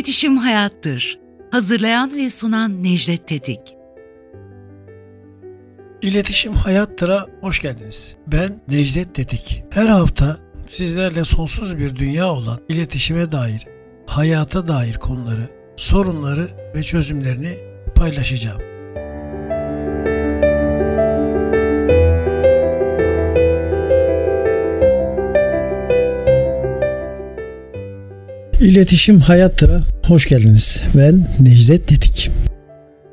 İletişim 0.00 0.36
Hayattır. 0.36 1.18
Hazırlayan 1.50 2.16
ve 2.16 2.30
sunan 2.30 2.84
Necdet 2.84 3.26
Tetik. 3.28 3.60
İletişim 6.02 6.52
Hayattır'a 6.52 7.26
hoş 7.40 7.60
geldiniz. 7.60 8.16
Ben 8.26 8.60
Necdet 8.68 9.14
Tetik. 9.14 9.64
Her 9.70 9.86
hafta 9.86 10.38
sizlerle 10.66 11.24
sonsuz 11.24 11.78
bir 11.78 11.96
dünya 11.96 12.32
olan 12.32 12.60
iletişime 12.68 13.32
dair, 13.32 13.66
hayata 14.06 14.68
dair 14.68 14.94
konuları, 14.94 15.50
sorunları 15.76 16.48
ve 16.74 16.82
çözümlerini 16.82 17.58
paylaşacağım. 17.94 18.60
İletişim 28.60 29.20
Hayattır'a 29.20 29.82
hoş 30.04 30.26
geldiniz. 30.26 30.82
Ben 30.96 31.28
Necdet 31.40 31.88
Tetik. 31.88 32.30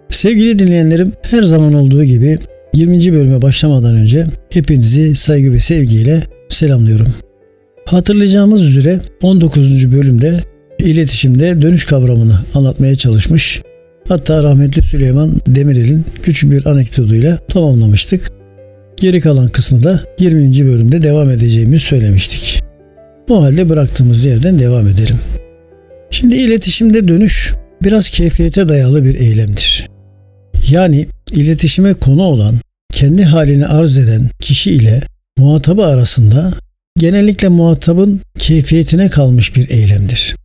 Sevgili 0.10 0.60
dinleyenlerim 0.60 1.14
her 1.22 1.44
zaman 1.44 1.74
olduğu 1.74 2.04
gibi 2.04 2.38
20. 2.74 3.14
bölüme 3.14 3.42
başlamadan 3.42 3.96
önce 3.96 4.28
hepinizi 4.50 5.16
saygı 5.16 5.54
ve 5.54 5.60
sevgiyle 5.60 6.24
selamlıyorum. 6.50 7.08
Hatırlayacağımız 7.86 8.64
üzere 8.64 9.00
19. 9.22 9.92
bölümde 9.92 10.40
iletişimde 10.80 11.62
dönüş 11.62 11.86
kavramını 11.86 12.40
anlatmaya 12.54 12.96
çalışmış. 12.96 13.62
Hatta 14.08 14.44
rahmetli 14.44 14.84
Süleyman 14.84 15.42
Demirel'in 15.48 16.06
küçük 16.24 16.52
bir 16.52 16.66
anekdotuyla 16.66 17.38
tamamlamıştık. 17.38 18.32
Geri 18.98 19.22
kalan 19.22 19.48
kısmı 19.48 19.84
da 19.84 20.02
20. 20.20 20.66
bölümde 20.66 21.04
devam 21.04 21.30
edeceğimizi 21.30 21.86
söylemiştik. 21.86 22.57
O 23.30 23.44
halde 23.44 23.70
bıraktığımız 23.70 24.26
yerden 24.26 24.60
devam 24.60 24.88
edelim. 24.88 25.20
Şimdi 26.12 26.36
iletişimde 26.36 27.08
dönüş 27.08 27.54
biraz 27.84 28.10
keyfiyete 28.10 28.70
dayalı 28.70 29.06
bir 29.06 29.16
eylemdir. 29.16 29.90
Yani 30.70 31.08
iletişime 31.32 31.94
konu 31.94 32.24
olan, 32.24 32.56
kendi 32.94 33.24
halini 33.24 33.66
arz 33.66 33.98
eden 33.98 34.30
kişi 34.40 34.72
ile 34.72 35.02
muhatabı 35.38 35.86
arasında 35.86 36.54
genellikle 36.98 37.48
muhatabın 37.48 38.22
keyfiyetine 38.40 39.10
kalmış 39.10 39.56
bir 39.56 39.70
eylemdir. 39.70 40.36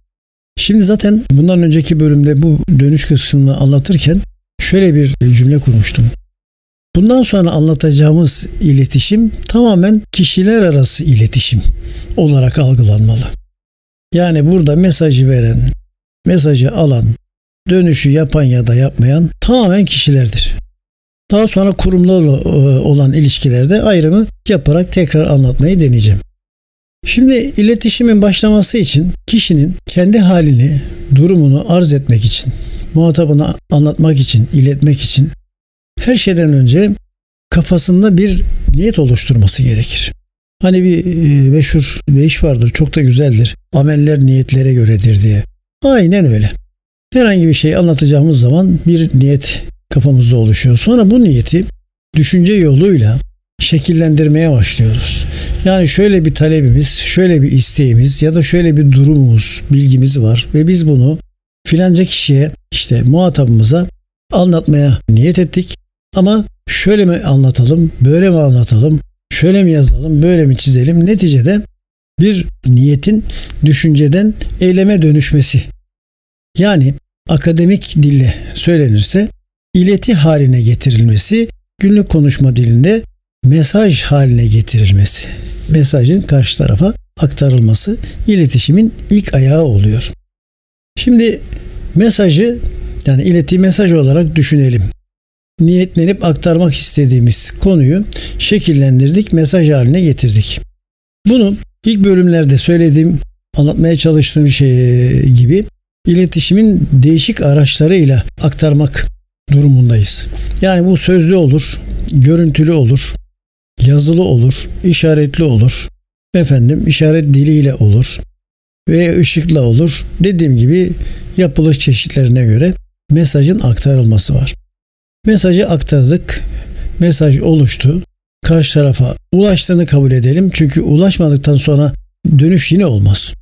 Şimdi 0.57 0.83
zaten 0.83 1.25
bundan 1.31 1.63
önceki 1.63 2.01
bölümde 2.01 2.43
bu 2.43 2.59
dönüş 2.79 3.05
kısmını 3.05 3.57
anlatırken 3.57 4.21
şöyle 4.61 4.95
bir 4.95 5.15
cümle 5.33 5.59
kurmuştum. 5.59 6.11
Bundan 6.97 7.23
sonra 7.23 7.51
anlatacağımız 7.51 8.47
iletişim 8.61 9.31
tamamen 9.49 10.03
kişiler 10.13 10.63
arası 10.63 11.05
iletişim 11.05 11.63
olarak 12.17 12.59
algılanmalı. 12.59 13.25
Yani 14.15 14.53
burada 14.53 14.77
mesajı 14.77 15.29
veren, 15.29 15.61
mesajı 16.27 16.73
alan, 16.73 17.05
dönüşü 17.71 18.11
yapan 18.11 18.43
ya 18.43 18.67
da 18.67 18.75
yapmayan 18.75 19.31
tamamen 19.41 19.85
kişilerdir. 19.85 20.55
Daha 21.31 21.47
sonra 21.47 21.73
kurumlarla 21.73 22.37
e, 22.37 22.79
olan 22.79 23.13
ilişkilerde 23.13 23.83
ayrımı 23.83 24.27
yaparak 24.49 24.93
tekrar 24.93 25.27
anlatmayı 25.27 25.81
deneyeceğim. 25.81 26.21
Şimdi 27.07 27.35
iletişimin 27.35 28.23
başlaması 28.23 28.79
için 28.79 29.13
kişinin 29.27 29.77
kendi 29.87 30.19
halini, 30.19 30.83
durumunu 31.15 31.65
arz 31.69 31.93
etmek 31.93 32.25
için, 32.25 32.53
muhatabına 32.95 33.57
anlatmak 33.71 34.21
için, 34.21 34.49
iletmek 34.53 35.01
için 35.01 35.31
her 36.03 36.17
şeyden 36.17 36.53
önce 36.53 36.91
kafasında 37.51 38.17
bir 38.17 38.43
niyet 38.75 38.99
oluşturması 38.99 39.63
gerekir. 39.63 40.13
Hani 40.63 40.83
bir 40.83 41.07
e, 41.07 41.51
meşhur 41.51 42.01
deyiş 42.09 42.45
vardır 42.45 42.69
çok 42.69 42.97
da 42.97 43.01
güzeldir. 43.01 43.57
Ameller 43.73 44.21
niyetlere 44.21 44.75
göredir 44.75 45.23
diye. 45.23 45.45
Aynen 45.85 46.27
öyle. 46.27 46.51
Herhangi 47.13 47.49
bir 47.49 47.55
şey 47.55 47.77
anlatacağımız 47.77 48.41
zaman 48.41 48.79
bir 48.87 49.11
niyet 49.15 49.63
kafamızda 49.91 50.37
oluşuyor. 50.37 50.77
Sonra 50.77 51.11
bu 51.11 51.25
niyeti 51.25 51.65
düşünce 52.17 52.53
yoluyla 52.53 53.19
şekillendirmeye 53.61 54.51
başlıyoruz. 54.51 55.25
Yani 55.65 55.89
şöyle 55.89 56.25
bir 56.25 56.35
talebimiz, 56.35 56.89
şöyle 56.89 57.43
bir 57.43 57.53
isteğimiz 57.53 58.23
ya 58.23 58.35
da 58.35 58.43
şöyle 58.43 58.77
bir 58.77 58.93
durumumuz, 58.93 59.63
bilgimiz 59.71 60.21
var 60.21 60.49
ve 60.55 60.69
biz 60.69 60.87
bunu 60.87 61.19
filanca 61.67 62.05
kişiye 62.05 62.51
işte 62.73 63.03
muhatabımıza 63.03 63.87
anlatmaya 64.33 64.99
niyet 65.09 65.39
ettik. 65.39 65.82
Ama 66.17 66.45
şöyle 66.69 67.05
mi 67.05 67.17
anlatalım, 67.17 67.93
böyle 68.01 68.31
mi 68.31 68.39
anlatalım, 68.39 69.01
şöyle 69.33 69.63
mi 69.63 69.71
yazalım, 69.71 70.23
böyle 70.23 70.47
mi 70.47 70.57
çizelim? 70.57 71.05
Neticede 71.05 71.63
bir 72.21 72.47
niyetin 72.69 73.25
düşünceden 73.65 74.35
eyleme 74.61 75.03
dönüşmesi. 75.03 75.63
Yani 76.59 76.95
akademik 77.29 77.95
dille 78.03 78.35
söylenirse 78.55 79.29
ileti 79.75 80.15
haline 80.15 80.63
getirilmesi, 80.63 81.49
günlük 81.81 82.09
konuşma 82.09 82.57
dilinde 82.57 83.03
mesaj 83.45 84.03
haline 84.03 84.47
getirilmesi. 84.47 85.29
Mesajın 85.69 86.23
karşı 86.23 86.59
tarafa 86.59 86.95
aktarılması 87.21 87.97
iletişimin 88.27 88.95
ilk 89.11 89.35
ayağı 89.35 89.63
oluyor. 89.63 90.13
Şimdi 90.97 91.41
mesajı 91.95 92.59
yani 93.07 93.23
ileti 93.23 93.59
mesaj 93.59 93.93
olarak 93.93 94.37
düşünelim 94.37 94.83
niyetlenip 95.67 96.25
aktarmak 96.25 96.75
istediğimiz 96.75 97.51
konuyu 97.51 98.05
şekillendirdik, 98.39 99.33
mesaj 99.33 99.71
haline 99.71 100.01
getirdik. 100.01 100.61
Bunu 101.29 101.57
ilk 101.87 102.05
bölümlerde 102.05 102.59
söylediğim, 102.59 103.21
anlatmaya 103.57 103.97
çalıştığım 103.97 104.49
şey 104.49 105.23
gibi 105.23 105.65
iletişimin 106.07 106.89
değişik 106.93 107.43
araçlarıyla 107.43 108.25
aktarmak 108.43 109.07
durumundayız. 109.53 110.27
Yani 110.63 110.87
bu 110.87 110.97
sözlü 110.97 111.35
olur, 111.35 111.81
görüntülü 112.13 112.73
olur, 112.73 113.15
yazılı 113.81 114.23
olur, 114.23 114.69
işaretli 114.85 115.45
olur, 115.45 115.89
efendim 116.35 116.87
işaret 116.87 117.25
diliyle 117.25 117.75
olur 117.75 118.21
ve 118.89 119.19
ışıkla 119.19 119.61
olur. 119.63 120.07
Dediğim 120.21 120.57
gibi 120.57 120.91
yapılış 121.37 121.79
çeşitlerine 121.79 122.45
göre 122.45 122.75
mesajın 123.11 123.61
aktarılması 123.61 124.35
var. 124.35 124.55
Mesajı 125.27 125.69
aktardık. 125.69 126.43
Mesaj 126.99 127.39
oluştu. 127.39 128.03
Karşı 128.45 128.75
tarafa 128.75 129.17
ulaştığını 129.33 129.87
kabul 129.87 130.13
edelim. 130.13 130.51
Çünkü 130.53 130.81
ulaşmadıktan 130.81 131.57
sonra 131.57 131.93
dönüş 132.39 132.73
yine 132.73 132.87
olmaz. 132.87 133.35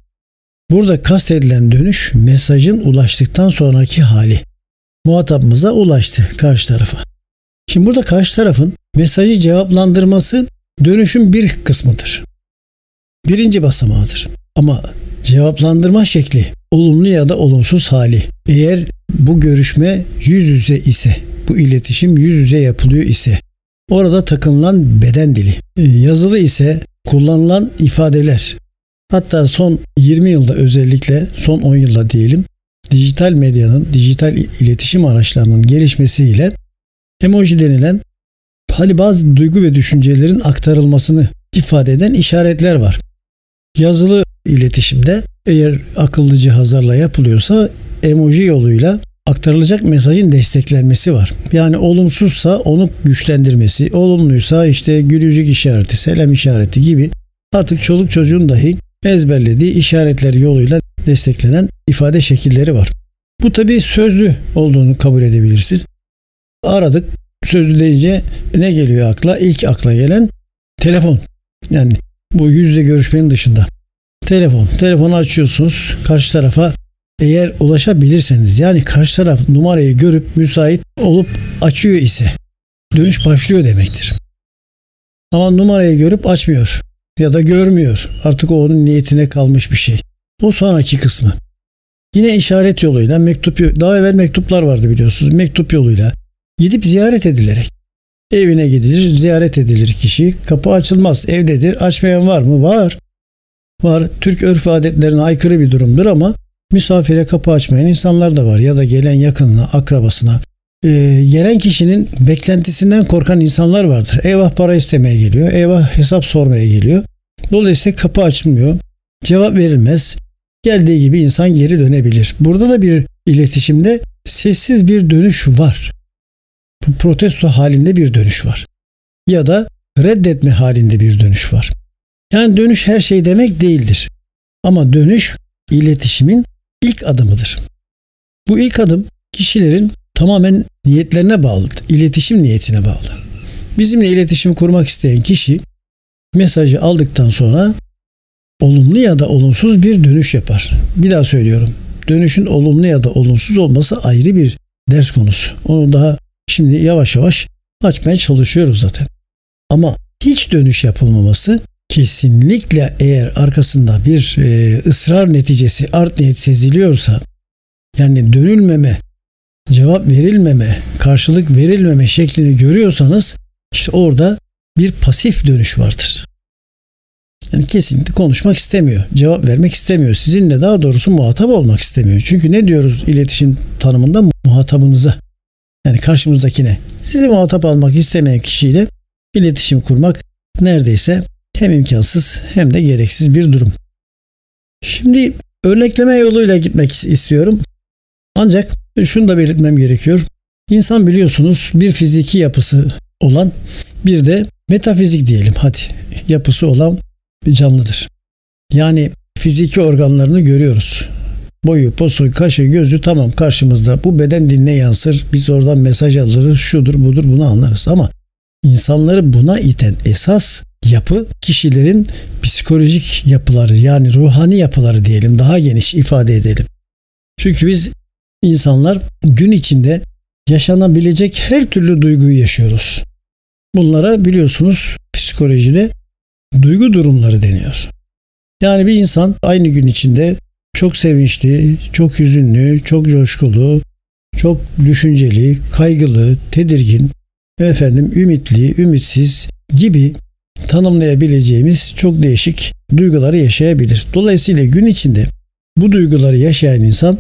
Burada 0.71 1.03
kastedilen 1.03 1.73
dönüş 1.73 2.13
mesajın 2.15 2.79
ulaştıktan 2.79 3.49
sonraki 3.49 4.03
hali. 4.03 4.41
Muhatabımıza 5.07 5.73
ulaştı 5.73 6.29
karşı 6.37 6.69
tarafa. 6.69 6.99
Şimdi 7.69 7.87
burada 7.87 8.03
karşı 8.03 8.37
tarafın 8.37 8.73
mesajı 8.97 9.35
cevaplandırması 9.35 10.47
dönüşün 10.85 11.33
bir 11.33 11.49
kısmıdır. 11.65 12.25
Birinci 13.29 13.63
basamağıdır. 13.63 14.29
Ama 14.57 14.83
cevaplandırma 15.23 16.05
şekli 16.05 16.47
olumlu 16.71 17.09
ya 17.09 17.29
da 17.29 17.37
olumsuz 17.37 17.93
hali. 17.93 18.23
Eğer 18.49 18.81
bu 19.13 19.41
görüşme 19.41 20.05
yüz 20.25 20.49
yüze 20.49 20.79
ise 20.79 21.17
bu 21.51 21.59
iletişim 21.59 22.19
yüz 22.19 22.37
yüze 22.37 22.59
yapılıyor 22.59 23.05
ise 23.05 23.39
orada 23.91 24.25
takınılan 24.25 25.03
beden 25.03 25.37
dili, 25.37 25.55
e, 25.77 25.83
yazılı 25.83 26.39
ise 26.39 26.81
kullanılan 27.07 27.71
ifadeler 27.79 28.57
hatta 29.11 29.47
son 29.47 29.79
20 29.99 30.31
yılda 30.31 30.55
özellikle 30.55 31.29
son 31.35 31.61
10 31.61 31.77
yılda 31.77 32.11
diyelim 32.11 32.45
dijital 32.91 33.33
medyanın, 33.33 33.89
dijital 33.93 34.37
iletişim 34.37 35.07
araçlarının 35.07 35.63
gelişmesiyle 35.63 36.53
emoji 37.23 37.59
denilen 37.59 38.01
hali 38.73 38.99
bazı 38.99 39.37
duygu 39.37 39.63
ve 39.63 39.75
düşüncelerin 39.75 40.41
aktarılmasını 40.41 41.29
ifade 41.55 41.93
eden 41.93 42.15
işaretler 42.15 42.75
var. 42.75 43.01
Yazılı 43.79 44.25
iletişimde 44.47 45.23
eğer 45.47 45.81
akıllı 45.97 46.37
cihazlarla 46.37 46.95
yapılıyorsa 46.95 47.71
emoji 48.03 48.43
yoluyla 48.43 49.01
aktarılacak 49.31 49.83
mesajın 49.83 50.33
desteklenmesi 50.33 51.15
var. 51.15 51.33
Yani 51.53 51.77
olumsuzsa 51.77 52.57
onu 52.57 52.91
güçlendirmesi, 53.05 53.91
olumluysa 53.93 54.67
işte 54.67 55.01
gülücük 55.01 55.49
işareti, 55.49 55.97
selam 55.97 56.33
işareti 56.33 56.83
gibi 56.83 57.11
artık 57.53 57.83
çoluk 57.83 58.11
çocuğun 58.11 58.49
dahi 58.49 58.77
ezberlediği 59.05 59.75
işaretler 59.75 60.35
yoluyla 60.35 60.81
desteklenen 61.07 61.69
ifade 61.87 62.21
şekilleri 62.21 62.75
var. 62.75 62.91
Bu 63.43 63.53
tabi 63.53 63.81
sözlü 63.81 64.37
olduğunu 64.55 64.99
kabul 64.99 65.23
edebilirsiniz. 65.23 65.87
Aradık 66.63 67.09
sözlü 67.45 67.79
deyince 67.79 68.23
ne 68.55 68.73
geliyor 68.73 69.11
akla? 69.11 69.39
İlk 69.39 69.65
akla 69.65 69.95
gelen 69.95 70.29
telefon. 70.81 71.19
Yani 71.71 71.93
bu 72.33 72.51
yüz 72.51 72.69
yüze 72.69 72.83
görüşmenin 72.83 73.31
dışında. 73.31 73.67
Telefon. 74.27 74.67
Telefonu 74.67 75.15
açıyorsunuz. 75.17 75.97
Karşı 76.05 76.33
tarafa 76.33 76.75
eğer 77.21 77.53
ulaşabilirseniz 77.61 78.59
yani 78.59 78.85
karşı 78.85 79.17
taraf 79.17 79.49
numarayı 79.49 79.97
görüp 79.97 80.37
müsait 80.37 80.81
olup 81.01 81.29
açıyor 81.63 81.95
ise 81.95 82.33
dönüş 82.97 83.27
başlıyor 83.27 83.65
demektir. 83.65 84.15
Ama 85.33 85.51
numarayı 85.51 85.99
görüp 85.99 86.27
açmıyor 86.27 86.81
ya 87.19 87.33
da 87.33 87.41
görmüyor. 87.41 88.11
Artık 88.25 88.51
o 88.51 88.65
onun 88.65 88.85
niyetine 88.85 89.29
kalmış 89.29 89.71
bir 89.71 89.77
şey. 89.77 90.01
O 90.43 90.51
sonraki 90.51 90.99
kısmı. 90.99 91.33
Yine 92.15 92.37
işaret 92.37 92.83
yoluyla 92.83 93.19
mektup 93.19 93.81
daha 93.81 93.99
evvel 93.99 94.15
mektuplar 94.15 94.63
vardı 94.63 94.91
biliyorsunuz. 94.91 95.35
Mektup 95.35 95.73
yoluyla 95.73 96.13
gidip 96.59 96.87
ziyaret 96.87 97.27
edilerek 97.27 97.71
evine 98.33 98.69
gidilir, 98.69 99.09
ziyaret 99.09 99.59
edilir 99.59 99.93
kişi. 99.93 100.35
Kapı 100.47 100.71
açılmaz, 100.71 101.29
evdedir. 101.29 101.87
Açmayan 101.87 102.27
var 102.27 102.43
mı? 102.43 102.63
Var. 102.63 102.99
Var. 103.83 104.09
Türk 104.21 104.43
örf 104.43 104.69
adetlerine 104.69 105.23
aykırı 105.23 105.61
bir 105.61 105.71
durumdur 105.71 106.07
ama 106.07 106.35
misafire 106.73 107.27
kapı 107.27 107.51
açmayan 107.51 107.87
insanlar 107.87 108.37
da 108.37 108.47
var 108.47 108.59
ya 108.59 108.77
da 108.77 108.85
gelen 108.85 109.13
yakınına, 109.13 109.65
akrabasına. 109.65 110.41
Ee, 110.85 111.25
gelen 111.31 111.59
kişinin 111.59 112.09
beklentisinden 112.21 113.05
korkan 113.05 113.41
insanlar 113.41 113.85
vardır. 113.85 114.21
Eyvah 114.23 114.51
para 114.51 114.75
istemeye 114.75 115.17
geliyor, 115.17 115.53
eyvah 115.53 115.99
hesap 115.99 116.25
sormaya 116.25 116.67
geliyor. 116.67 117.05
Dolayısıyla 117.53 117.97
kapı 117.97 118.23
açılmıyor, 118.23 118.79
cevap 119.25 119.55
verilmez. 119.55 120.17
Geldiği 120.63 121.01
gibi 121.01 121.21
insan 121.21 121.55
geri 121.55 121.79
dönebilir. 121.79 122.35
Burada 122.41 122.69
da 122.69 122.83
bir 122.83 123.05
iletişimde 123.27 124.01
sessiz 124.25 124.89
bir 124.89 125.11
dönüş 125.11 125.49
var. 125.49 125.93
Protesto 126.99 127.49
halinde 127.49 127.97
bir 127.97 128.15
dönüş 128.15 128.47
var. 128.47 128.67
Ya 129.29 129.47
da 129.47 129.69
reddetme 129.99 130.51
halinde 130.51 131.01
bir 131.01 131.21
dönüş 131.21 131.53
var. 131.53 131.71
Yani 132.33 132.57
dönüş 132.57 132.89
her 132.89 133.01
şey 133.01 133.25
demek 133.25 133.61
değildir. 133.61 134.09
Ama 134.63 134.93
dönüş 134.93 135.37
iletişimin 135.71 136.45
ilk 136.83 137.07
adımıdır. 137.07 137.59
Bu 138.49 138.59
ilk 138.59 138.81
adım 138.81 139.07
kişilerin 139.33 139.93
tamamen 140.15 140.65
niyetlerine 140.85 141.43
bağlıdır. 141.43 141.83
İletişim 141.89 142.43
niyetine 142.43 142.85
bağlı. 142.85 143.19
Bizimle 143.79 144.09
iletişim 144.09 144.55
kurmak 144.55 144.89
isteyen 144.89 145.23
kişi 145.23 145.61
mesajı 146.35 146.81
aldıktan 146.81 147.31
sonra 147.31 147.75
olumlu 148.61 148.99
ya 148.99 149.19
da 149.19 149.29
olumsuz 149.29 149.83
bir 149.83 150.05
dönüş 150.05 150.35
yapar. 150.35 150.73
Bir 150.97 151.11
daha 151.11 151.25
söylüyorum. 151.25 151.75
Dönüşün 152.09 152.47
olumlu 152.47 152.87
ya 152.87 153.03
da 153.03 153.11
olumsuz 153.11 153.59
olması 153.59 153.97
ayrı 153.99 154.37
bir 154.37 154.59
ders 154.91 155.11
konusu. 155.11 155.55
Onu 155.65 155.93
daha 155.93 156.19
şimdi 156.49 156.77
yavaş 156.77 157.17
yavaş 157.17 157.47
açmaya 157.83 158.17
çalışıyoruz 158.17 158.81
zaten. 158.81 159.07
Ama 159.71 159.97
hiç 160.25 160.53
dönüş 160.53 160.85
yapılmaması 160.85 161.61
kesinlikle 161.91 162.97
eğer 163.01 163.33
arkasında 163.37 164.01
bir 164.07 164.37
e, 164.39 164.79
ısrar 164.87 165.33
neticesi 165.33 165.89
art 165.93 166.21
niyet 166.21 166.39
seziliyorsa 166.39 167.21
yani 167.99 168.33
dönülmeme, 168.33 168.99
cevap 169.71 170.07
verilmeme, 170.07 170.79
karşılık 170.99 171.51
verilmeme 171.51 172.07
şeklini 172.07 172.57
görüyorsanız 172.57 173.37
işte 173.73 173.91
orada 173.93 174.39
bir 174.79 174.93
pasif 174.93 175.47
dönüş 175.47 175.79
vardır. 175.79 176.27
Yani 177.53 177.65
kesinlikle 177.65 178.15
konuşmak 178.15 178.57
istemiyor, 178.57 179.05
cevap 179.15 179.47
vermek 179.47 179.75
istemiyor. 179.75 180.15
Sizinle 180.15 180.61
daha 180.61 180.83
doğrusu 180.83 181.11
muhatap 181.11 181.51
olmak 181.51 181.81
istemiyor. 181.81 182.23
Çünkü 182.25 182.53
ne 182.53 182.69
diyoruz 182.69 183.05
iletişim 183.07 183.59
tanımında 183.79 184.23
muhatabınıza 184.45 185.15
yani 185.87 185.99
karşımızdakine 185.99 186.79
sizi 187.03 187.29
muhatap 187.29 187.65
almak 187.65 187.97
istemeyen 187.97 188.41
kişiyle 188.41 188.87
iletişim 189.35 189.81
kurmak 189.81 190.25
neredeyse 190.61 191.25
hem 191.61 191.73
imkansız 191.73 192.43
hem 192.55 192.75
de 192.75 192.81
gereksiz 192.81 193.35
bir 193.35 193.53
durum. 193.53 193.73
Şimdi 194.83 195.33
örnekleme 195.65 196.15
yoluyla 196.15 196.57
gitmek 196.57 196.93
istiyorum. 196.93 197.61
Ancak 198.37 198.73
şunu 199.05 199.29
da 199.29 199.39
belirtmem 199.39 199.77
gerekiyor. 199.77 200.27
İnsan 200.71 201.07
biliyorsunuz 201.07 201.71
bir 201.75 201.93
fiziki 201.93 202.39
yapısı 202.39 202.93
olan 203.21 203.53
bir 204.07 204.27
de 204.27 204.47
metafizik 204.69 205.27
diyelim 205.27 205.55
hadi 205.57 205.79
yapısı 206.29 206.67
olan 206.67 206.99
bir 207.47 207.53
canlıdır. 207.53 208.09
Yani 208.73 209.11
fiziki 209.39 209.81
organlarını 209.81 210.41
görüyoruz. 210.41 211.09
Boyu, 211.65 211.91
posu, 211.91 212.31
kaşı, 212.31 212.63
gözü 212.63 213.01
tamam 213.01 213.31
karşımızda. 213.31 214.05
Bu 214.05 214.19
beden 214.19 214.51
diline 214.51 214.73
yansır. 214.75 215.27
Biz 215.33 215.51
oradan 215.51 215.79
mesaj 215.79 216.17
alırız. 216.17 216.59
Şudur 216.59 216.95
budur 216.95 217.25
bunu 217.27 217.45
anlarız. 217.45 217.89
Ama 217.89 218.11
insanları 218.65 219.33
buna 219.33 219.61
iten 219.61 219.95
esas 220.05 220.63
yapı 220.87 221.27
kişilerin 221.41 222.07
psikolojik 222.43 223.27
yapıları 223.27 223.77
yani 223.77 224.15
ruhani 224.15 224.57
yapıları 224.57 225.05
diyelim 225.05 225.39
daha 225.39 225.59
geniş 225.59 225.95
ifade 225.95 226.37
edelim. 226.37 226.67
Çünkü 227.39 227.67
biz 227.67 227.91
insanlar 228.43 229.03
gün 229.23 229.53
içinde 229.53 230.03
yaşanabilecek 230.49 231.41
her 231.49 231.67
türlü 231.67 232.03
duyguyu 232.03 232.41
yaşıyoruz. 232.41 233.05
Bunlara 233.75 234.25
biliyorsunuz 234.25 234.97
psikolojide 235.13 235.91
duygu 236.63 236.93
durumları 236.93 237.43
deniyor. 237.43 237.91
Yani 238.63 238.87
bir 238.87 238.95
insan 238.95 239.35
aynı 239.43 239.69
gün 239.69 239.87
içinde 239.87 240.37
çok 240.75 240.97
sevinçli, 240.97 241.77
çok 241.93 242.19
hüzünlü, 242.19 242.81
çok 242.85 243.09
coşkulu, 243.09 243.83
çok 244.37 244.61
düşünceli, 244.85 245.59
kaygılı, 245.73 246.37
tedirgin, 246.51 247.11
efendim 247.61 248.13
ümitli, 248.15 248.83
ümitsiz 248.83 249.49
gibi 249.75 250.15
tanımlayabileceğimiz 250.69 251.93
çok 251.97 252.23
değişik 252.23 252.73
duyguları 252.97 253.37
yaşayabilir. 253.39 254.07
Dolayısıyla 254.15 254.65
gün 254.65 254.87
içinde 254.87 255.27
bu 255.77 255.93
duyguları 255.93 256.37
yaşayan 256.37 256.81
insan 256.81 257.19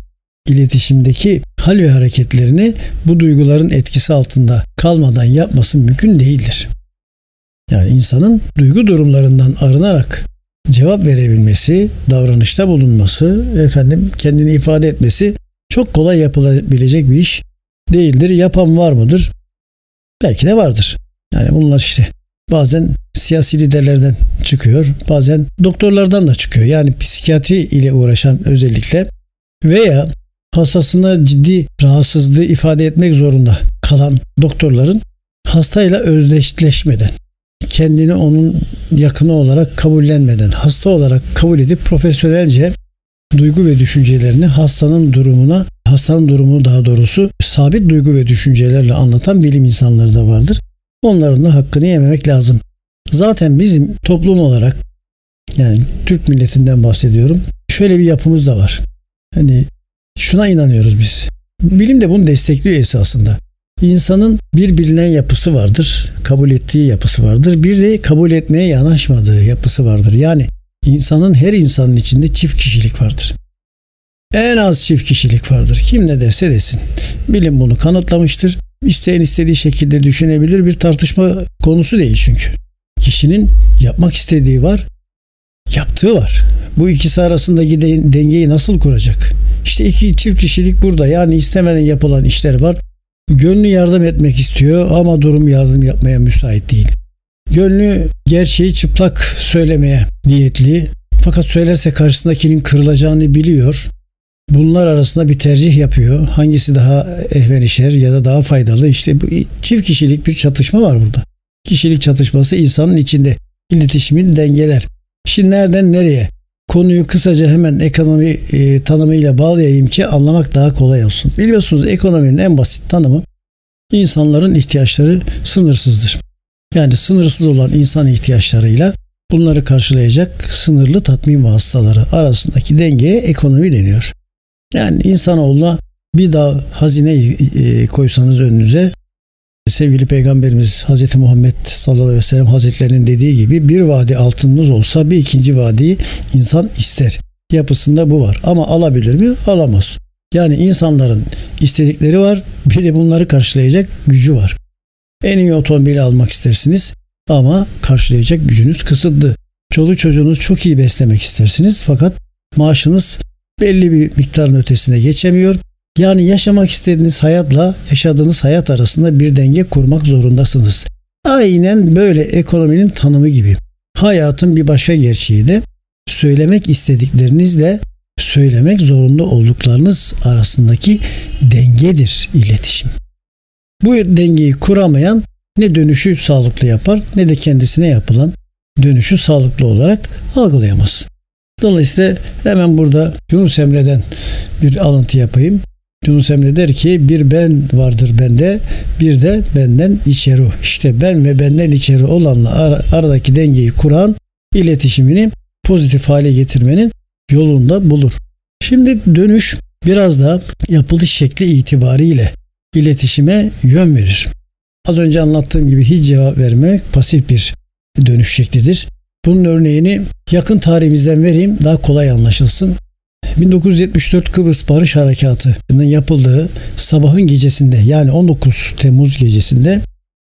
iletişimdeki 0.49 1.43
hal 1.61 1.79
ve 1.79 1.91
hareketlerini 1.91 2.75
bu 3.07 3.21
duyguların 3.21 3.71
etkisi 3.71 4.13
altında 4.13 4.65
kalmadan 4.77 5.25
yapması 5.25 5.79
mümkün 5.79 6.19
değildir. 6.19 6.69
Yani 7.71 7.89
insanın 7.89 8.41
duygu 8.59 8.87
durumlarından 8.87 9.57
arınarak 9.61 10.25
cevap 10.71 11.07
verebilmesi, 11.07 11.91
davranışta 12.11 12.69
bulunması, 12.69 13.45
efendim 13.65 14.11
kendini 14.19 14.53
ifade 14.53 14.89
etmesi 14.89 15.35
çok 15.69 15.95
kolay 15.95 16.19
yapılabilecek 16.19 17.11
bir 17.11 17.17
iş 17.17 17.43
değildir. 17.93 18.31
Yapan 18.31 18.79
var 18.79 18.93
mıdır? 18.93 19.33
Belki 20.23 20.47
de 20.47 20.57
vardır. 20.57 20.97
Yani 21.35 21.49
bunlar 21.53 21.79
işte 21.79 22.09
bazen 22.51 22.95
siyasi 23.15 23.59
liderlerden 23.59 24.17
çıkıyor, 24.45 24.87
bazen 25.09 25.47
doktorlardan 25.65 26.27
da 26.27 26.35
çıkıyor. 26.35 26.67
Yani 26.67 26.93
psikiyatri 27.01 27.57
ile 27.57 27.93
uğraşan 27.93 28.49
özellikle 28.49 29.09
veya 29.65 30.07
hastasına 30.55 31.25
ciddi 31.25 31.67
rahatsızlığı 31.83 32.45
ifade 32.45 32.87
etmek 32.87 33.15
zorunda 33.15 33.59
kalan 33.83 34.19
doktorların 34.43 35.01
hastayla 35.47 35.99
özdeşleşmeden 35.99 37.11
kendini 37.69 38.15
onun 38.15 38.57
yakını 38.97 39.33
olarak 39.33 39.77
kabullenmeden 39.77 40.51
hasta 40.51 40.91
olarak 40.91 41.23
kabul 41.35 41.59
edip 41.59 41.85
profesyonelce 41.85 42.73
duygu 43.37 43.67
ve 43.67 43.79
düşüncelerini 43.79 44.47
hastanın 44.47 45.13
durumuna 45.13 45.67
hastanın 45.89 46.29
durumunu 46.29 46.65
daha 46.65 46.85
doğrusu 46.85 47.31
sabit 47.41 47.89
duygu 47.89 48.15
ve 48.15 48.27
düşüncelerle 48.27 48.95
anlatan 48.95 49.43
bilim 49.43 49.65
insanları 49.65 50.15
da 50.15 50.27
vardır. 50.27 50.61
Onların 51.03 51.45
da 51.45 51.55
hakkını 51.55 51.87
yememek 51.87 52.29
lazım. 52.29 52.61
Zaten 53.13 53.59
bizim 53.59 53.95
toplum 53.95 54.39
olarak 54.39 54.77
yani 55.57 55.81
Türk 56.07 56.29
milletinden 56.29 56.83
bahsediyorum. 56.83 57.43
Şöyle 57.71 57.99
bir 57.99 58.05
yapımız 58.05 58.47
da 58.47 58.57
var. 58.57 58.81
Hani 59.35 59.65
şuna 60.19 60.49
inanıyoruz 60.49 60.99
biz. 60.99 61.29
Bilim 61.63 62.01
de 62.01 62.11
bunu 62.11 62.27
destekliyor 62.27 62.77
esasında. 62.77 63.39
İnsanın 63.83 64.39
bir 64.55 64.79
bilinen 64.79 65.07
yapısı 65.07 65.55
vardır, 65.55 66.13
kabul 66.25 66.51
ettiği 66.51 66.87
yapısı 66.87 67.25
vardır. 67.25 67.63
Bir 67.63 67.83
de 67.83 68.01
kabul 68.01 68.31
etmeye 68.31 68.69
yanaşmadığı 68.69 69.45
yapısı 69.45 69.85
vardır. 69.85 70.13
Yani 70.13 70.47
insanın 70.87 71.35
her 71.35 71.53
insanın 71.53 71.97
içinde 71.97 72.33
çift 72.33 72.57
kişilik 72.57 73.03
vardır. 73.03 73.35
En 74.35 74.57
az 74.57 74.81
çift 74.85 75.05
kişilik 75.05 75.53
vardır. 75.53 75.83
Kim 75.87 76.07
ne 76.07 76.21
derse 76.21 76.51
desin. 76.51 76.81
Bilim 77.29 77.61
bunu 77.61 77.77
kanıtlamıştır. 77.77 78.59
İsteyen 78.87 79.21
istediği 79.21 79.57
şekilde 79.57 80.03
düşünebilir. 80.03 80.67
Bir 80.67 80.73
tartışma 80.73 81.45
konusu 81.63 81.99
değil 81.99 82.15
çünkü. 82.15 82.51
Kişinin 83.01 83.51
yapmak 83.81 84.15
istediği 84.15 84.63
var, 84.63 84.87
yaptığı 85.77 86.15
var. 86.15 86.45
Bu 86.77 86.91
ikisi 86.91 87.23
arasındaki 87.23 87.81
dengeyi 88.13 88.49
nasıl 88.49 88.81
kuracak? 88.81 89.33
İşte 89.65 89.87
iki 89.87 90.17
çift 90.17 90.41
kişilik 90.41 90.83
burada. 90.83 91.07
Yani 91.07 91.35
istemeden 91.35 91.81
yapılan 91.81 92.25
işler 92.25 92.61
var. 92.61 92.77
Gönlü 93.31 93.67
yardım 93.67 94.05
etmek 94.05 94.41
istiyor 94.41 94.91
ama 94.91 95.23
durum 95.23 95.49
yardım 95.49 95.83
yapmaya 95.83 96.19
müsait 96.19 96.71
değil. 96.71 96.89
Gönlü 97.51 98.09
gerçeği 98.27 98.75
çıplak 98.75 99.19
söylemeye 99.37 100.07
niyetli 100.27 100.91
fakat 101.23 101.45
söylerse 101.45 101.91
karşısındakinin 101.91 102.61
kırılacağını 102.61 103.35
biliyor. 103.35 103.91
Bunlar 104.51 104.87
arasında 104.87 105.29
bir 105.29 105.39
tercih 105.39 105.77
yapıyor. 105.77 106.29
Hangisi 106.29 106.75
daha 106.75 107.07
ehven 107.31 107.63
işer 107.63 107.91
ya 107.91 108.13
da 108.13 108.25
daha 108.25 108.43
faydalı? 108.43 108.89
İşte 108.89 109.21
bu 109.21 109.27
çift 109.63 109.87
kişilik 109.87 110.27
bir 110.27 110.33
çatışma 110.33 110.83
var 110.83 111.01
burada. 111.01 111.25
Kişilik 111.65 112.03
çatışması 112.03 112.57
insanın 112.57 112.97
içinde 112.97 113.37
iletişimin 113.71 114.37
dengeler. 114.37 114.87
Şimdi 115.27 115.51
nereden 115.51 115.93
nereye? 115.93 116.29
Konuyu 116.69 117.07
kısaca 117.07 117.49
hemen 117.49 117.79
ekonomi 117.79 118.29
e, 118.53 118.83
tanımıyla 118.83 119.39
bağlayayım 119.39 119.87
ki 119.87 120.07
anlamak 120.07 120.55
daha 120.55 120.73
kolay 120.73 121.05
olsun. 121.05 121.33
Biliyorsunuz 121.39 121.87
ekonominin 121.87 122.39
en 122.39 122.59
basit 122.59 122.89
tanımı 122.89 123.23
insanların 123.93 124.55
ihtiyaçları 124.55 125.21
sınırsızdır. 125.45 126.21
Yani 126.75 126.97
sınırsız 126.97 127.47
olan 127.47 127.73
insan 127.73 128.07
ihtiyaçlarıyla 128.07 128.95
bunları 129.31 129.65
karşılayacak 129.65 130.43
sınırlı 130.53 131.03
tatmin 131.03 131.45
vasıtaları 131.45 132.13
arasındaki 132.13 132.79
dengeye 132.79 133.19
ekonomi 133.19 133.73
deniyor. 133.73 134.13
Yani 134.75 135.01
insanoğluna 135.03 135.79
bir 136.17 136.33
daha 136.33 136.65
hazine 136.73 137.13
e, 137.13 137.87
koysanız 137.87 138.41
önünüze 138.41 138.93
sevgili 139.69 140.07
peygamberimiz 140.07 140.85
Hazreti 140.85 141.19
Muhammed 141.19 141.55
sallallahu 141.65 142.05
aleyhi 142.05 142.19
ve 142.19 142.23
sellem 142.23 142.47
hazretlerinin 142.47 143.07
dediği 143.07 143.37
gibi 143.37 143.69
bir 143.69 143.81
vadi 143.81 144.17
altınınız 144.17 144.71
olsa 144.71 145.11
bir 145.11 145.17
ikinci 145.17 145.57
vadiyi 145.57 145.99
insan 146.35 146.71
ister. 146.79 147.21
Yapısında 147.53 148.11
bu 148.11 148.21
var. 148.21 148.41
Ama 148.45 148.67
alabilir 148.67 149.15
mi? 149.15 149.35
Alamaz. 149.47 149.99
Yani 150.35 150.57
insanların 150.57 151.25
istedikleri 151.61 152.19
var. 152.19 152.43
Bir 152.67 152.85
de 152.85 152.95
bunları 152.95 153.29
karşılayacak 153.29 153.89
gücü 154.07 154.35
var. 154.35 154.57
En 155.25 155.39
iyi 155.39 155.55
otomobili 155.55 156.01
almak 156.01 156.31
istersiniz 156.31 156.95
ama 157.29 157.67
karşılayacak 157.83 158.49
gücünüz 158.49 158.83
kısıtlı. 158.83 159.37
Çoluk 159.73 159.99
çocuğunuz 159.99 160.41
çok 160.41 160.67
iyi 160.67 160.79
beslemek 160.79 161.23
istersiniz 161.23 161.85
fakat 161.87 162.13
maaşınız 162.57 163.19
belli 163.61 163.93
bir 163.93 164.17
miktarın 164.17 164.55
ötesine 164.55 165.01
geçemiyor. 165.01 165.57
Yani 165.99 166.25
yaşamak 166.25 166.71
istediğiniz 166.71 167.23
hayatla 167.23 167.75
yaşadığınız 167.91 168.45
hayat 168.45 168.71
arasında 168.71 169.21
bir 169.21 169.37
denge 169.37 169.63
kurmak 169.63 170.07
zorundasınız. 170.07 170.87
Aynen 171.25 171.97
böyle 171.97 172.23
ekonominin 172.23 172.89
tanımı 172.89 173.29
gibi. 173.29 173.57
Hayatın 173.97 174.57
bir 174.57 174.67
başka 174.67 174.95
gerçeği 174.95 175.49
de 175.49 175.63
söylemek 176.09 176.69
istediklerinizle 176.69 177.81
söylemek 178.19 178.81
zorunda 178.81 179.25
olduklarınız 179.25 180.15
arasındaki 180.25 181.01
dengedir 181.43 182.29
iletişim. 182.35 182.91
Bu 183.83 183.95
dengeyi 183.95 184.53
kuramayan 184.53 185.23
ne 185.59 185.75
dönüşü 185.75 186.17
sağlıklı 186.17 186.67
yapar 186.67 187.03
ne 187.17 187.29
de 187.29 187.37
kendisine 187.37 187.89
yapılan 187.89 188.33
dönüşü 188.83 189.19
sağlıklı 189.19 189.67
olarak 189.67 190.09
algılayamaz. 190.37 191.07
Dolayısıyla 191.63 192.17
hemen 192.43 192.79
burada 192.79 193.15
Yunus 193.33 193.59
Emre'den 193.59 194.03
bir 194.63 194.77
alıntı 194.77 195.19
yapayım. 195.19 195.61
Yunus 196.07 196.31
Emre 196.31 196.57
der 196.57 196.73
ki 196.73 197.09
bir 197.09 197.31
ben 197.31 197.69
vardır 197.73 198.11
bende 198.19 198.61
bir 199.01 199.23
de 199.23 199.45
benden 199.57 199.99
içeri. 200.07 200.43
İşte 200.63 201.01
ben 201.01 201.25
ve 201.25 201.39
benden 201.39 201.71
içeri 201.71 202.05
olanla 202.05 202.83
aradaki 202.93 203.35
dengeyi 203.35 203.71
kuran 203.71 204.17
iletişimini 204.55 205.31
pozitif 205.65 206.09
hale 206.09 206.33
getirmenin 206.33 206.93
yolunda 207.31 207.91
bulur. 207.91 208.13
Şimdi 208.63 208.99
dönüş 209.15 209.57
biraz 209.87 210.21
da 210.21 210.43
yapılış 210.69 211.11
şekli 211.11 211.45
itibariyle 211.47 212.33
iletişime 212.75 213.51
yön 213.63 213.97
verir. 213.97 214.29
Az 214.89 214.99
önce 214.99 215.21
anlattığım 215.21 215.69
gibi 215.69 215.85
hiç 215.85 216.07
cevap 216.07 216.39
vermek 216.39 216.93
pasif 216.93 217.29
bir 217.29 217.55
dönüş 218.07 218.35
şeklidir. 218.35 218.87
Bunun 219.27 219.45
örneğini 219.45 220.03
yakın 220.31 220.59
tarihimizden 220.59 221.23
vereyim 221.25 221.59
daha 221.65 221.77
kolay 221.77 222.11
anlaşılsın. 222.11 222.77
1974 223.37 224.33
Kıbrıs 224.33 224.69
Barış 224.69 224.97
Harekatı'nın 224.97 225.85
yapıldığı 225.85 226.49
sabahın 226.77 227.23
gecesinde 227.23 227.77
yani 227.77 228.11
19 228.11 228.75
Temmuz 228.77 229.17
gecesinde 229.17 229.81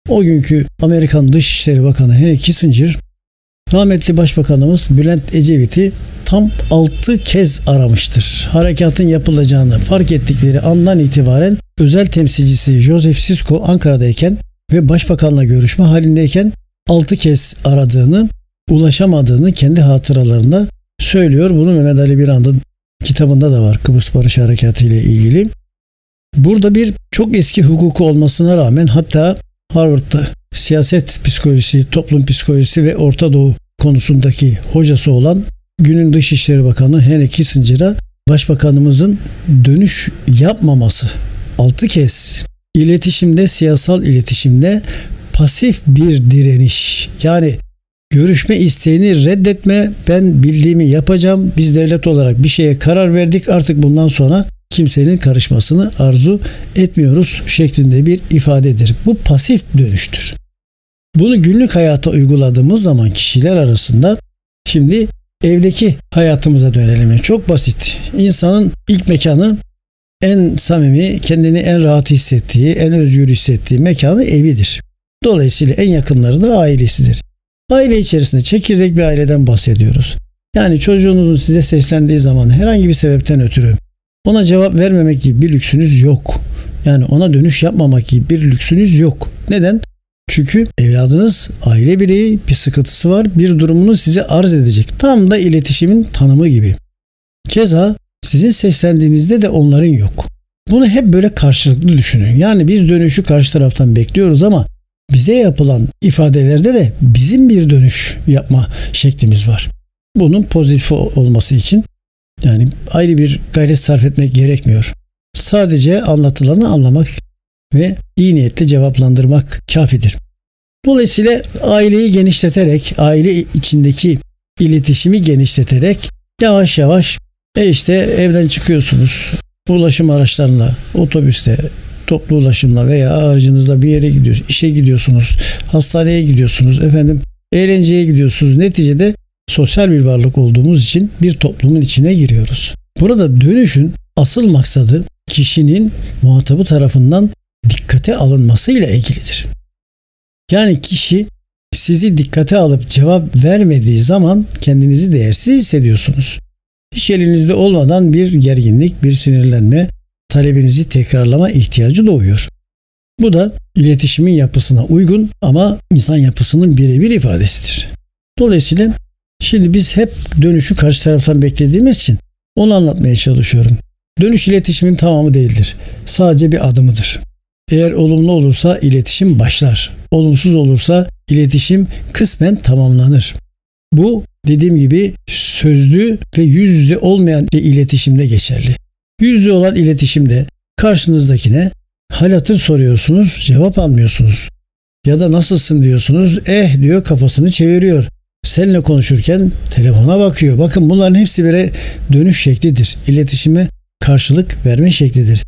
o 0.08 0.22
günkü 0.22 0.66
Amerikan 0.82 1.32
Dışişleri 1.32 1.82
Bakanı 1.82 2.14
Henry 2.14 2.38
Kissinger 2.38 2.98
rahmetli 3.72 4.16
Başbakanımız 4.16 4.88
Bülent 4.90 5.36
Ecevit'i 5.36 5.92
tam 6.24 6.50
6 6.70 7.18
kez 7.18 7.62
aramıştır. 7.66 8.48
Harekatın 8.50 9.08
yapılacağını 9.08 9.78
fark 9.78 10.12
ettikleri 10.12 10.60
andan 10.60 10.98
itibaren 10.98 11.58
özel 11.78 12.06
temsilcisi 12.06 12.80
Joseph 12.80 13.16
Sisko 13.16 13.64
Ankara'dayken 13.66 14.38
ve 14.72 14.88
başbakanla 14.88 15.44
görüşme 15.44 15.84
halindeyken 15.84 16.52
6 16.88 17.16
kez 17.16 17.56
aradığını, 17.64 18.28
ulaşamadığını 18.70 19.52
kendi 19.52 19.80
hatıralarında 19.80 20.68
söylüyor. 20.98 21.50
Bunu 21.50 21.72
Mehmet 21.72 21.98
Ali 21.98 22.18
Birand'ın 22.18 22.60
kitabında 23.04 23.52
da 23.52 23.62
var 23.62 23.78
Kıbrıs 23.82 24.14
Barış 24.14 24.38
Harekatı 24.38 24.86
ile 24.86 25.02
ilgili. 25.02 25.48
Burada 26.36 26.74
bir 26.74 26.94
çok 27.10 27.36
eski 27.36 27.62
hukuku 27.62 28.04
olmasına 28.04 28.56
rağmen 28.56 28.86
hatta 28.86 29.38
Harvard'da 29.72 30.26
siyaset 30.54 31.20
psikolojisi, 31.24 31.90
toplum 31.90 32.26
psikolojisi 32.26 32.84
ve 32.84 32.96
Orta 32.96 33.32
Doğu 33.32 33.54
konusundaki 33.78 34.58
hocası 34.72 35.12
olan 35.12 35.44
günün 35.78 36.12
Dışişleri 36.12 36.64
Bakanı 36.64 37.02
Henry 37.02 37.28
Kissinger'a 37.28 37.96
Başbakanımızın 38.28 39.18
dönüş 39.64 40.08
yapmaması 40.40 41.06
6 41.58 41.88
kez 41.88 42.44
iletişimde, 42.74 43.46
siyasal 43.46 44.02
iletişimde 44.02 44.82
pasif 45.32 45.82
bir 45.86 46.30
direniş. 46.30 47.08
Yani 47.22 47.58
görüşme 48.14 48.56
isteğini 48.56 49.24
reddetme. 49.24 49.92
Ben 50.08 50.42
bildiğimi 50.42 50.88
yapacağım. 50.88 51.52
Biz 51.56 51.76
devlet 51.76 52.06
olarak 52.06 52.42
bir 52.42 52.48
şeye 52.48 52.78
karar 52.78 53.14
verdik. 53.14 53.48
Artık 53.48 53.82
bundan 53.82 54.08
sonra 54.08 54.46
kimsenin 54.70 55.16
karışmasını 55.16 55.90
arzu 55.98 56.40
etmiyoruz 56.76 57.42
şeklinde 57.46 58.06
bir 58.06 58.20
ifadedir. 58.30 58.94
Bu 59.06 59.14
pasif 59.14 59.78
dönüştür. 59.78 60.34
Bunu 61.16 61.42
günlük 61.42 61.76
hayata 61.76 62.10
uyguladığımız 62.10 62.82
zaman 62.82 63.10
kişiler 63.10 63.56
arasında 63.56 64.18
şimdi 64.66 65.08
evdeki 65.44 65.96
hayatımıza 66.10 66.74
dönelim. 66.74 67.18
Çok 67.18 67.48
basit. 67.48 67.98
İnsanın 68.18 68.72
ilk 68.88 69.08
mekanı 69.08 69.56
en 70.22 70.56
samimi, 70.56 71.20
kendini 71.20 71.58
en 71.58 71.84
rahat 71.84 72.10
hissettiği, 72.10 72.72
en 72.72 72.92
özgür 72.92 73.28
hissettiği 73.28 73.80
mekanı 73.80 74.24
evidir. 74.24 74.82
Dolayısıyla 75.24 75.74
en 75.74 75.90
yakınları 75.90 76.42
da 76.42 76.58
ailesidir. 76.58 77.22
Aile 77.70 77.98
içerisinde 77.98 78.42
çekirdek 78.42 78.96
bir 78.96 79.02
aileden 79.02 79.46
bahsediyoruz. 79.46 80.16
Yani 80.56 80.80
çocuğunuzun 80.80 81.36
size 81.36 81.62
seslendiği 81.62 82.18
zaman 82.18 82.50
herhangi 82.50 82.88
bir 82.88 82.92
sebepten 82.92 83.40
ötürü 83.40 83.74
ona 84.26 84.44
cevap 84.44 84.74
vermemek 84.74 85.22
gibi 85.22 85.42
bir 85.42 85.52
lüksünüz 85.52 86.00
yok. 86.00 86.40
Yani 86.84 87.04
ona 87.04 87.32
dönüş 87.32 87.62
yapmamak 87.62 88.08
gibi 88.08 88.28
bir 88.28 88.40
lüksünüz 88.40 88.98
yok. 88.98 89.30
Neden? 89.50 89.80
Çünkü 90.28 90.66
evladınız 90.78 91.50
aile 91.62 92.00
bireyi 92.00 92.38
bir 92.48 92.54
sıkıntısı 92.54 93.10
var, 93.10 93.38
bir 93.38 93.58
durumunu 93.58 93.96
size 93.96 94.22
arz 94.22 94.52
edecek. 94.52 94.98
Tam 94.98 95.30
da 95.30 95.38
iletişimin 95.38 96.02
tanımı 96.02 96.48
gibi. 96.48 96.74
Keza 97.48 97.96
sizin 98.22 98.50
seslendiğinizde 98.50 99.42
de 99.42 99.48
onların 99.48 99.86
yok. 99.86 100.26
Bunu 100.70 100.86
hep 100.86 101.06
böyle 101.06 101.34
karşılıklı 101.34 101.88
düşünün. 101.88 102.36
Yani 102.36 102.68
biz 102.68 102.88
dönüşü 102.88 103.22
karşı 103.22 103.52
taraftan 103.52 103.96
bekliyoruz 103.96 104.42
ama 104.42 104.66
bize 105.14 105.34
yapılan 105.34 105.88
ifadelerde 106.02 106.74
de 106.74 106.92
bizim 107.00 107.48
bir 107.48 107.70
dönüş 107.70 108.16
yapma 108.26 108.68
şeklimiz 108.92 109.48
var. 109.48 109.70
Bunun 110.16 110.42
pozitif 110.42 110.92
olması 110.92 111.54
için 111.54 111.84
yani 112.44 112.68
ayrı 112.90 113.18
bir 113.18 113.40
gayret 113.52 113.78
sarf 113.78 114.04
etmek 114.04 114.34
gerekmiyor. 114.34 114.92
Sadece 115.34 116.02
anlatılanı 116.02 116.68
anlamak 116.68 117.08
ve 117.74 117.96
iyi 118.16 118.34
niyetle 118.34 118.66
cevaplandırmak 118.66 119.62
kafidir. 119.74 120.16
Dolayısıyla 120.86 121.42
aileyi 121.62 122.12
genişleterek, 122.12 122.94
aile 122.98 123.44
içindeki 123.54 124.18
iletişimi 124.60 125.22
genişleterek 125.22 126.10
yavaş 126.42 126.78
yavaş 126.78 127.18
e 127.56 127.68
işte 127.68 127.92
evden 127.92 128.48
çıkıyorsunuz. 128.48 129.32
Ulaşım 129.68 130.10
araçlarına, 130.10 130.76
otobüste, 130.94 131.56
toplu 132.06 132.36
ulaşımla 132.36 132.86
veya 132.86 133.12
aracınızla 133.16 133.82
bir 133.82 133.88
yere 133.88 134.10
gidiyorsunuz, 134.10 134.50
işe 134.50 134.70
gidiyorsunuz, 134.70 135.38
hastaneye 135.66 136.22
gidiyorsunuz, 136.22 136.80
efendim 136.80 137.22
eğlenceye 137.52 138.04
gidiyorsunuz. 138.04 138.56
Neticede 138.56 139.14
sosyal 139.48 139.90
bir 139.90 140.00
varlık 140.00 140.38
olduğumuz 140.38 140.84
için 140.84 141.10
bir 141.22 141.34
toplumun 141.34 141.80
içine 141.80 142.14
giriyoruz. 142.14 142.74
Burada 143.00 143.40
dönüşün 143.40 143.92
asıl 144.16 144.48
maksadı 144.48 145.04
kişinin 145.26 145.92
muhatabı 146.22 146.64
tarafından 146.64 147.30
dikkate 147.70 148.16
alınmasıyla 148.16 148.88
ilgilidir. 148.88 149.46
Yani 150.50 150.80
kişi 150.80 151.26
sizi 151.72 152.18
dikkate 152.18 152.56
alıp 152.56 152.88
cevap 152.88 153.44
vermediği 153.44 154.00
zaman 154.00 154.46
kendinizi 154.60 155.12
değersiz 155.12 155.58
hissediyorsunuz. 155.58 156.38
Hiç 156.94 157.10
elinizde 157.10 157.54
olmadan 157.54 158.12
bir 158.12 158.34
gerginlik, 158.34 159.02
bir 159.02 159.12
sinirlenme, 159.12 159.88
talebinizi 160.34 160.88
tekrarlama 160.88 161.50
ihtiyacı 161.50 162.06
doğuyor. 162.06 162.48
Bu 163.20 163.32
da 163.32 163.52
iletişimin 163.76 164.32
yapısına 164.32 164.84
uygun 164.84 165.30
ama 165.42 165.78
insan 165.92 166.16
yapısının 166.16 166.76
birebir 166.76 167.10
ifadesidir. 167.10 167.88
Dolayısıyla 168.38 168.94
şimdi 169.40 169.74
biz 169.74 169.96
hep 169.96 170.12
dönüşü 170.42 170.76
karşı 170.76 171.04
taraftan 171.04 171.42
beklediğimiz 171.42 171.96
için 171.96 172.18
onu 172.56 172.74
anlatmaya 172.74 173.16
çalışıyorum. 173.16 173.78
Dönüş 174.20 174.48
iletişimin 174.48 174.94
tamamı 174.94 175.34
değildir. 175.34 175.76
Sadece 176.06 176.52
bir 176.52 176.68
adımıdır. 176.68 177.20
Eğer 177.70 177.92
olumlu 177.92 178.32
olursa 178.32 178.78
iletişim 178.78 179.38
başlar. 179.38 179.92
Olumsuz 180.10 180.54
olursa 180.54 181.08
iletişim 181.30 181.86
kısmen 182.12 182.56
tamamlanır. 182.56 183.34
Bu 183.92 184.24
dediğim 184.46 184.76
gibi 184.76 185.12
sözlü 185.26 186.18
ve 186.38 186.42
yüz 186.42 186.70
yüze 186.70 186.98
olmayan 186.98 187.48
bir 187.52 187.62
iletişimde 187.62 188.26
geçerli. 188.26 188.83
Yüz 189.24 189.38
yüze 189.40 189.52
olan 189.52 189.76
iletişimde 189.76 190.46
karşınızdakine 190.76 191.70
hal 192.12 192.32
hatır 192.32 192.58
soruyorsunuz, 192.58 193.42
cevap 193.46 193.78
almıyorsunuz. 193.78 194.48
Ya 195.06 195.20
da 195.20 195.32
nasılsın 195.32 195.82
diyorsunuz, 195.82 196.38
eh 196.48 196.82
diyor 196.82 197.04
kafasını 197.04 197.50
çeviriyor. 197.50 198.04
Seninle 198.42 198.82
konuşurken 198.82 199.52
telefona 199.70 200.18
bakıyor. 200.18 200.58
Bakın 200.58 200.90
bunların 200.90 201.14
hepsi 201.14 201.44
bir 201.44 201.70
dönüş 202.12 202.42
şeklidir. 202.42 202.96
İletişime 203.08 203.68
karşılık 204.00 204.66
verme 204.66 204.90
şeklidir. 204.90 205.44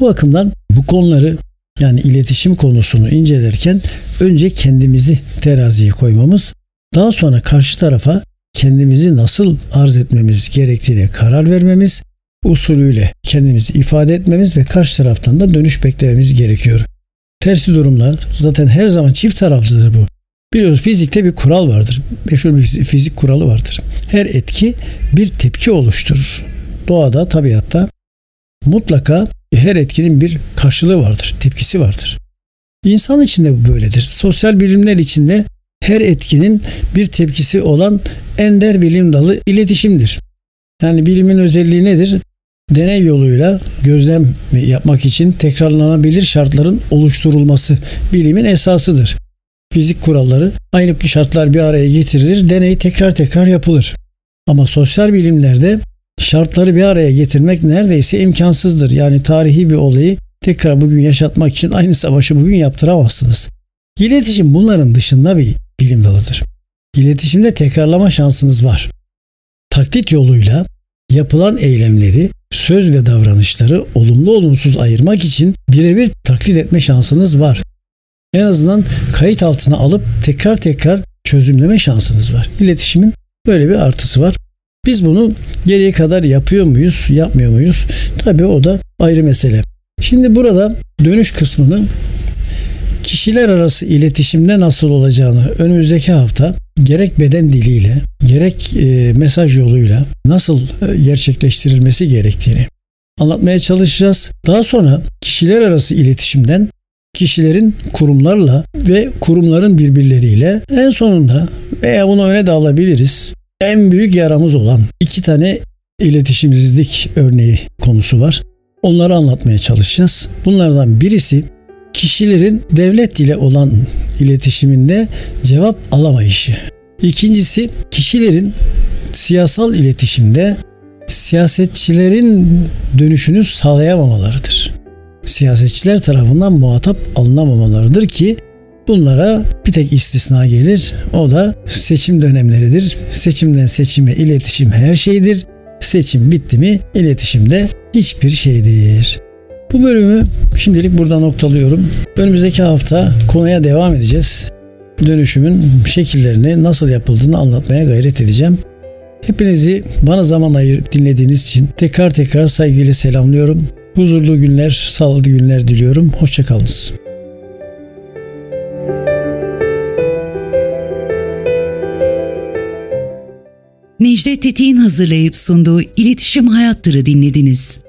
Bu 0.00 0.06
bakımdan 0.06 0.52
bu 0.70 0.86
konuları 0.86 1.36
yani 1.80 2.00
iletişim 2.00 2.54
konusunu 2.54 3.08
incelerken 3.08 3.80
önce 4.20 4.50
kendimizi 4.50 5.18
teraziye 5.40 5.90
koymamız, 5.90 6.54
daha 6.94 7.12
sonra 7.12 7.40
karşı 7.40 7.78
tarafa 7.78 8.22
kendimizi 8.52 9.16
nasıl 9.16 9.56
arz 9.72 9.96
etmemiz 9.96 10.50
gerektiğine 10.50 11.08
karar 11.08 11.50
vermemiz, 11.50 12.02
usulüyle 12.44 13.12
kendimizi 13.22 13.78
ifade 13.78 14.14
etmemiz 14.14 14.56
ve 14.56 14.64
karşı 14.64 14.96
taraftan 14.96 15.40
da 15.40 15.54
dönüş 15.54 15.84
beklememiz 15.84 16.34
gerekiyor. 16.34 16.86
Tersi 17.40 17.74
durumlar 17.74 18.26
zaten 18.32 18.66
her 18.66 18.86
zaman 18.86 19.12
çift 19.12 19.38
taraflıdır 19.38 19.94
bu. 19.94 20.06
Biliyoruz 20.54 20.80
fizikte 20.80 21.24
bir 21.24 21.32
kural 21.32 21.68
vardır. 21.68 22.02
Meşhur 22.30 22.56
bir 22.56 22.62
fizik 22.62 23.16
kuralı 23.16 23.46
vardır. 23.46 23.80
Her 24.08 24.26
etki 24.26 24.74
bir 25.16 25.26
tepki 25.26 25.70
oluşturur. 25.70 26.44
Doğada, 26.88 27.28
tabiatta 27.28 27.88
mutlaka 28.66 29.28
her 29.54 29.76
etkinin 29.76 30.20
bir 30.20 30.38
karşılığı 30.56 31.00
vardır, 31.00 31.34
tepkisi 31.40 31.80
vardır. 31.80 32.18
İnsan 32.84 33.22
için 33.22 33.44
de 33.44 33.52
bu 33.52 33.72
böyledir. 33.72 34.00
Sosyal 34.00 34.60
bilimler 34.60 34.96
içinde 34.96 35.44
her 35.82 36.00
etkinin 36.00 36.62
bir 36.96 37.06
tepkisi 37.06 37.62
olan 37.62 38.00
ender 38.38 38.82
bilim 38.82 39.12
dalı 39.12 39.40
iletişimdir. 39.46 40.20
Yani 40.82 41.06
bilimin 41.06 41.38
özelliği 41.38 41.84
nedir? 41.84 42.16
Deney 42.70 43.02
yoluyla 43.02 43.60
gözlem 43.84 44.34
yapmak 44.52 45.04
için 45.04 45.32
tekrarlanabilir 45.32 46.22
şartların 46.22 46.80
oluşturulması 46.90 47.78
bilimin 48.12 48.44
esasıdır. 48.44 49.16
Fizik 49.72 50.02
kuralları 50.02 50.52
aynı 50.72 51.08
şartlar 51.08 51.54
bir 51.54 51.60
araya 51.60 51.88
getirilir, 51.88 52.48
deney 52.48 52.78
tekrar 52.78 53.14
tekrar 53.14 53.46
yapılır. 53.46 53.94
Ama 54.48 54.66
sosyal 54.66 55.12
bilimlerde 55.12 55.80
şartları 56.18 56.76
bir 56.76 56.82
araya 56.82 57.12
getirmek 57.12 57.62
neredeyse 57.62 58.20
imkansızdır. 58.20 58.90
Yani 58.90 59.22
tarihi 59.22 59.70
bir 59.70 59.74
olayı 59.74 60.16
tekrar 60.40 60.80
bugün 60.80 61.00
yaşatmak 61.00 61.54
için 61.54 61.70
aynı 61.70 61.94
savaşı 61.94 62.36
bugün 62.36 62.56
yaptıramazsınız. 62.56 63.48
İletişim 63.98 64.54
bunların 64.54 64.94
dışında 64.94 65.38
bir 65.38 65.54
bilim 65.80 66.04
dalıdır. 66.04 66.42
İletişimde 66.96 67.54
tekrarlama 67.54 68.10
şansınız 68.10 68.64
var. 68.64 68.90
Taklit 69.70 70.12
yoluyla 70.12 70.66
yapılan 71.10 71.58
eylemleri, 71.58 72.30
söz 72.62 72.92
ve 72.92 73.06
davranışları 73.06 73.84
olumlu 73.94 74.36
olumsuz 74.36 74.76
ayırmak 74.76 75.24
için 75.24 75.54
birebir 75.68 76.10
taklit 76.24 76.56
etme 76.56 76.80
şansınız 76.80 77.40
var. 77.40 77.62
En 78.34 78.42
azından 78.42 78.84
kayıt 79.12 79.42
altına 79.42 79.76
alıp 79.76 80.02
tekrar 80.24 80.56
tekrar 80.56 81.00
çözümleme 81.24 81.78
şansınız 81.78 82.34
var. 82.34 82.48
İletişimin 82.60 83.14
böyle 83.46 83.68
bir 83.68 83.74
artısı 83.74 84.20
var. 84.20 84.36
Biz 84.86 85.04
bunu 85.06 85.32
geriye 85.66 85.92
kadar 85.92 86.22
yapıyor 86.22 86.66
muyuz, 86.66 87.06
yapmıyor 87.08 87.52
muyuz? 87.52 87.86
Tabii 88.18 88.44
o 88.44 88.64
da 88.64 88.78
ayrı 88.98 89.24
mesele. 89.24 89.62
Şimdi 90.00 90.34
burada 90.34 90.76
dönüş 91.04 91.30
kısmını 91.30 91.84
kişiler 93.02 93.48
arası 93.48 93.86
iletişimde 93.86 94.60
nasıl 94.60 94.90
olacağını 94.90 95.48
önümüzdeki 95.58 96.12
hafta 96.12 96.54
gerek 96.84 97.20
beden 97.20 97.52
diliyle 97.52 98.02
gerek 98.26 98.76
e, 98.76 99.12
mesaj 99.16 99.58
yoluyla 99.58 100.06
nasıl 100.26 100.60
e, 100.60 100.96
gerçekleştirilmesi 100.96 102.08
gerektiğini 102.08 102.66
anlatmaya 103.20 103.58
çalışacağız. 103.58 104.30
Daha 104.46 104.62
sonra 104.62 105.02
kişiler 105.20 105.60
arası 105.60 105.94
iletişimden 105.94 106.68
kişilerin 107.14 107.74
kurumlarla 107.92 108.64
ve 108.74 109.08
kurumların 109.20 109.78
birbirleriyle 109.78 110.62
en 110.70 110.90
sonunda 110.90 111.48
veya 111.82 112.08
bunu 112.08 112.24
öne 112.24 112.46
de 112.46 112.50
alabiliriz 112.50 113.34
en 113.60 113.92
büyük 113.92 114.14
yaramız 114.14 114.54
olan 114.54 114.80
iki 115.00 115.22
tane 115.22 115.58
iletişimsizlik 116.00 117.10
örneği 117.16 117.58
konusu 117.80 118.20
var. 118.20 118.42
Onları 118.82 119.14
anlatmaya 119.16 119.58
çalışacağız. 119.58 120.28
Bunlardan 120.44 121.00
birisi 121.00 121.44
kişilerin 122.02 122.62
devlet 122.70 123.20
ile 123.20 123.36
olan 123.36 123.72
iletişiminde 124.20 125.08
cevap 125.42 125.76
alamayışı. 125.92 126.52
İkincisi 127.02 127.70
kişilerin 127.90 128.52
siyasal 129.12 129.74
iletişimde 129.74 130.56
siyasetçilerin 131.08 132.48
dönüşünü 132.98 133.44
sağlayamamalarıdır. 133.44 134.74
Siyasetçiler 135.24 136.00
tarafından 136.00 136.52
muhatap 136.52 136.96
alınamamalarıdır 137.16 138.08
ki 138.08 138.36
Bunlara 138.88 139.44
bir 139.66 139.72
tek 139.72 139.92
istisna 139.92 140.46
gelir. 140.46 140.94
O 141.12 141.30
da 141.30 141.54
seçim 141.66 142.22
dönemleridir. 142.22 142.96
Seçimden 143.10 143.66
seçime 143.66 144.12
iletişim 144.12 144.70
her 144.70 144.94
şeydir. 144.94 145.46
Seçim 145.80 146.30
bitti 146.30 146.58
mi 146.58 146.80
iletişimde 146.94 147.68
hiçbir 147.94 148.30
şeydir. 148.30 149.31
Bu 149.72 149.82
bölümü 149.82 150.22
şimdilik 150.56 150.98
burada 150.98 151.18
noktalıyorum. 151.18 151.86
Önümüzdeki 152.16 152.62
hafta 152.62 153.14
konuya 153.28 153.64
devam 153.64 153.94
edeceğiz. 153.94 154.50
Dönüşümün 155.06 155.62
şekillerini 155.86 156.62
nasıl 156.62 156.88
yapıldığını 156.88 157.38
anlatmaya 157.38 157.84
gayret 157.84 158.20
edeceğim. 158.20 158.58
Hepinizi 159.26 159.84
bana 160.02 160.24
zaman 160.24 160.54
ayırıp 160.54 160.92
dinlediğiniz 160.92 161.42
için 161.42 161.68
tekrar 161.76 162.10
tekrar 162.10 162.46
saygıyla 162.46 162.94
selamlıyorum. 162.94 163.68
Huzurlu 163.94 164.40
günler, 164.40 164.70
sağlıklı 164.70 165.30
günler 165.30 165.68
diliyorum. 165.68 166.12
Hoşçakalınız. 166.18 166.94
Necdet 174.00 174.42
Tetik'in 174.42 174.76
hazırlayıp 174.76 175.36
sunduğu 175.36 175.82
İletişim 175.82 176.46
Hayattır'ı 176.46 177.06
dinlediniz. 177.06 177.80